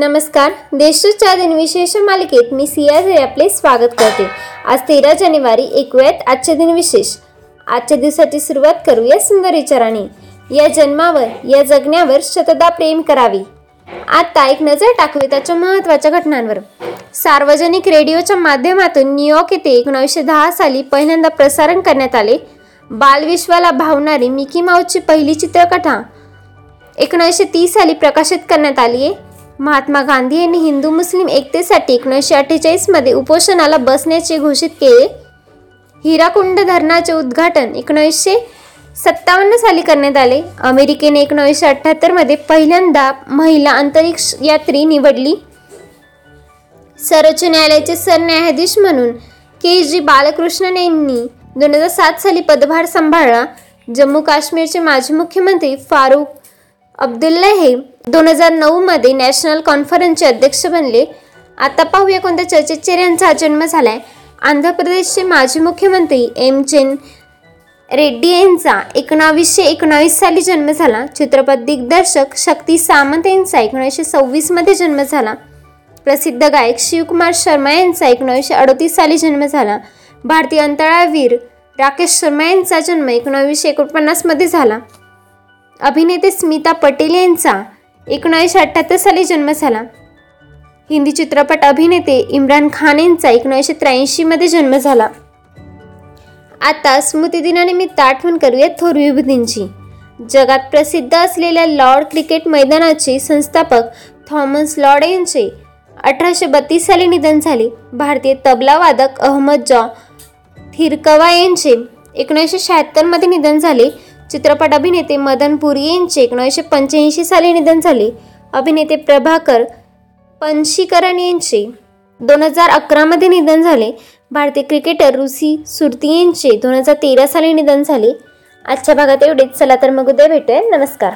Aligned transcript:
नमस्कार 0.00 0.52
देशच्या 0.72 1.34
दिनविशेष 1.34 1.96
मालिकेत 1.96 2.52
मी 2.54 2.66
सिया 2.66 3.00
झे 3.00 3.14
आपले 3.14 3.48
स्वागत 3.48 3.94
करते. 3.98 4.26
आज 4.64 4.80
तेरा 4.80 5.12
जानेवारी 5.12 5.66
ऐकूयात 5.76 6.12
आजचे 6.26 6.54
दिनविशेष. 6.54 7.16
आजच्या 7.66 7.96
दिवसाची 7.96 8.40
सुरुवात 8.40 8.74
करूया 8.86 9.18
सुंदर 9.18 9.54
विचाराने. 9.54 10.02
या 10.54 10.68
जन्मावर 10.68 11.26
या 11.48 11.62
जगण्यावर 11.62 12.20
शतदा 12.22 12.68
प्रेम 12.68 13.00
करावी. 13.00 13.38
आता 14.08 14.46
एक 14.48 14.62
नजर 14.62 14.92
टाकूया 14.98 15.30
त्याच्या 15.30 15.56
महत्त्वाच्या 15.56 16.10
घटनांवर. 16.10 16.58
सार्वजनिक 17.14 17.88
रेडिओच्या 17.88 18.36
माध्यमातून 18.36 19.14
न्यूयॉर्क 19.14 19.52
येथे 19.52 19.70
एकोणीसशे 19.70 20.22
दहा 20.22 20.50
साली 20.50 20.82
पहिल्यांदा 20.82 21.28
प्रसारण 21.28 21.80
करण्यात 21.80 22.14
आले. 22.14 22.36
बालविश्वाला 22.90 23.70
भावणारी 23.70 24.28
मिकी 24.28 24.60
माऊची 24.60 24.98
पहिली 24.98 25.34
चित्रकथा 25.34 26.02
एकोणीसशे 26.98 27.44
तीस 27.44 27.74
साली 27.74 27.94
प्रकाशित 27.94 28.38
करण्यात 28.48 28.78
आली 28.78 29.04
आहे 29.04 29.27
महात्मा 29.58 30.02
गांधी 30.02 30.36
यांनी 30.40 30.58
हिंदू 30.58 30.90
मुस्लिम 30.90 31.28
एकतेसाठी 31.28 31.94
एकोणीसशे 31.94 32.34
अठ्ठेचाळीसमध्ये 32.34 33.12
उपोषणाला 33.12 33.76
बसण्याचे 33.76 34.36
घोषित 34.38 34.68
केले. 34.80 35.06
हिराकुंड 36.04 36.60
धरणाचे 36.60 37.12
उद्घाटन 37.12 37.74
एकोणीसशे 37.76 38.36
सत्तावन्न 38.96 39.56
साली 39.56 39.80
करण्यात 39.80 40.16
आले. 40.16 40.42
अमेरिकेने 40.60 41.20
एकोणीसशे 41.20 41.66
अठ्ठ्याहत्तरमध्ये 41.66 42.36
पहिल्यांदा 42.36 43.10
महिला 43.30 43.72
अंतरिक्ष 43.72 44.34
यात्री 44.42 44.84
निवडली. 44.84 45.34
सर्वोच्च 46.98 47.44
न्यायालयाचे 47.44 47.96
सरन्यायाधीश 47.96 48.78
म्हणून 48.78 49.12
के 49.62 49.82
जी 49.84 50.00
बालकृष्णन 50.00 50.76
यांनी 50.76 51.20
दोन 51.56 51.74
हजार 51.74 51.88
सात 51.88 52.20
साली 52.20 52.40
पदभार 52.40 52.86
सांभाळला. 52.86 53.44
जम्मू 53.94 54.20
काश्मीरचे 54.20 54.78
माजी 54.78 55.14
मुख्यमंत्री 55.14 55.76
फारुख 55.90 56.24
अब्दुल्ला 56.98 57.46
हे 57.46 57.74
दोन 58.08 58.28
हजार 58.28 58.52
नऊमध्ये 58.52 59.12
नॅशनल 59.12 59.60
कॉन्फरन्सचे 59.60 60.26
अध्यक्ष 60.26 60.66
बनले. 60.66 61.04
आता 61.58 61.82
पाहूया 61.82 62.20
कोणत्या 62.20 62.48
चर्चेचेर 62.48 62.98
यांचा 62.98 63.32
जन्म 63.32 63.64
झालाय. 63.64 63.98
आंध्र 64.42 64.70
प्रदेशचे 64.70 65.22
माजी 65.22 65.60
मुख्यमंत्री 65.60 66.28
एम. 66.36 66.62
चेन 66.62 66.94
रेड्डी 67.92 68.28
यांचा 68.28 68.80
एकोणावीसशे 68.94 69.62
एकोणावीस 69.62 70.18
साली 70.18 70.40
जन्म 70.40 70.70
झाला. 70.70 71.06
चित्रपट 71.06 71.58
दिग्दर्शक 71.58 72.36
शक्ती 72.36 72.78
सामंत 72.78 73.26
यांचा 73.26 73.60
एकोणीसशे 73.60 74.04
सव्वीसमध्ये 74.04 74.74
जन्म 74.74 75.02
झाला. 75.02 75.34
प्रसिद्ध 76.04 76.44
गायक 76.44 76.78
शिवकुमार 76.78 77.32
शर्मा 77.34 77.72
यांचा 77.72 78.06
एकोणीसशे 78.06 78.54
अडतीस 78.54 78.96
साली 78.96 79.18
जन्म 79.18 79.46
झाला. 79.46 79.78
भारतीय 80.24 80.60
अंतराळवीर 80.60 81.36
राकेश 81.78 82.10
शर्मा 82.10 82.44
यांचा 82.44 82.80
जन्म 82.80 83.08
एकोणावीसशे 83.08 83.68
एकोणपन्नासमध्ये 83.68 84.46
झाला. 84.46 84.78
अभिनेते 85.80 86.30
स्मिता 86.30 86.72
पटेल 86.72 87.14
यांचा 87.14 87.52
एकोणीसशे 88.06 88.58
अठ्ठ्याहत्तर 88.58 88.96
साली 88.96 89.24
जन्म 89.24 89.50
झाला. 89.52 89.82
हिंदी 90.90 91.10
चित्रपट 91.12 91.64
अभिनेते 91.64 92.18
इम्रान 92.30 92.68
खान 92.72 92.98
यांचा 93.00 93.30
एकोणीसशे 93.30 93.72
त्र्याऐंशीमध्ये 93.72 94.48
जन्म 94.48 94.76
झाला. 94.76 95.08
आता 96.60 97.00
स्मृतिदिनानिमित्त 97.00 98.00
आठवण 98.00 98.38
करूया 98.38 98.68
थोर 98.80 98.96
विभूतींची 98.96 99.66
जगात 100.30 100.58
प्रसिद्ध 100.70 101.14
असलेल्या 101.14 101.66
लॉर्ड 101.66 102.06
क्रिकेट 102.06 102.48
मैदानाचे 102.48 103.18
संस्थापक 103.18 103.82
थॉमस 104.30 104.74
लॉर्ड 104.78 105.04
यांचे 105.04 105.48
अठराशे 106.04 106.46
बत्तीस 106.46 106.86
साली 106.86 107.06
निधन 107.06 107.40
झाले. 107.40 107.68
भारतीय 107.92 108.34
तबला 108.46 108.78
वादक 108.78 109.20
अहमद 109.20 109.62
जॉ 109.66 109.86
थिरकवा 110.76 111.30
यांचे 111.32 111.74
एकोणीसशे 112.14 112.58
शहात्तरमध्ये 112.58 113.28
निधन 113.28 113.58
झाले. 113.58 113.90
चित्रपट 114.30 114.74
अभिनेते 114.74 115.16
मदन 115.16 115.56
पुरी 115.56 115.86
यांचे 115.86 116.22
एकोणीसशे 116.22 116.62
पंच्याऐंशी 116.62 117.24
साली 117.24 117.52
निधन 117.52 117.80
झाले. 117.80 118.10
अभिनेते 118.52 118.96
प्रभाकर 118.96 119.62
पंशीकरण 120.40 121.18
यांचे 121.18 121.70
दोन 122.20 122.42
हजार 122.42 122.70
अकरामध्ये 122.70 123.28
निधन 123.28 123.62
झाले. 123.62 123.92
भारतीय 124.30 124.62
क्रिकेटर 124.62 125.14
रुसी 125.14 125.62
सुरती 125.66 126.18
यांचे 126.18 126.50
दोन 126.50 126.74
हजार 126.74 126.94
तेरा 126.94 127.26
साली 127.26 127.52
निधन 127.52 127.82
झाले. 127.82 128.12
आजच्या 128.64 128.94
भागात 128.94 129.22
एवढेच. 129.22 129.58
चला 129.58 129.76
तर 129.76 129.90
मग 129.90 130.08
उद्या 130.08 130.28
भेटूया. 130.28 130.60
नमस्कार. 130.76 131.12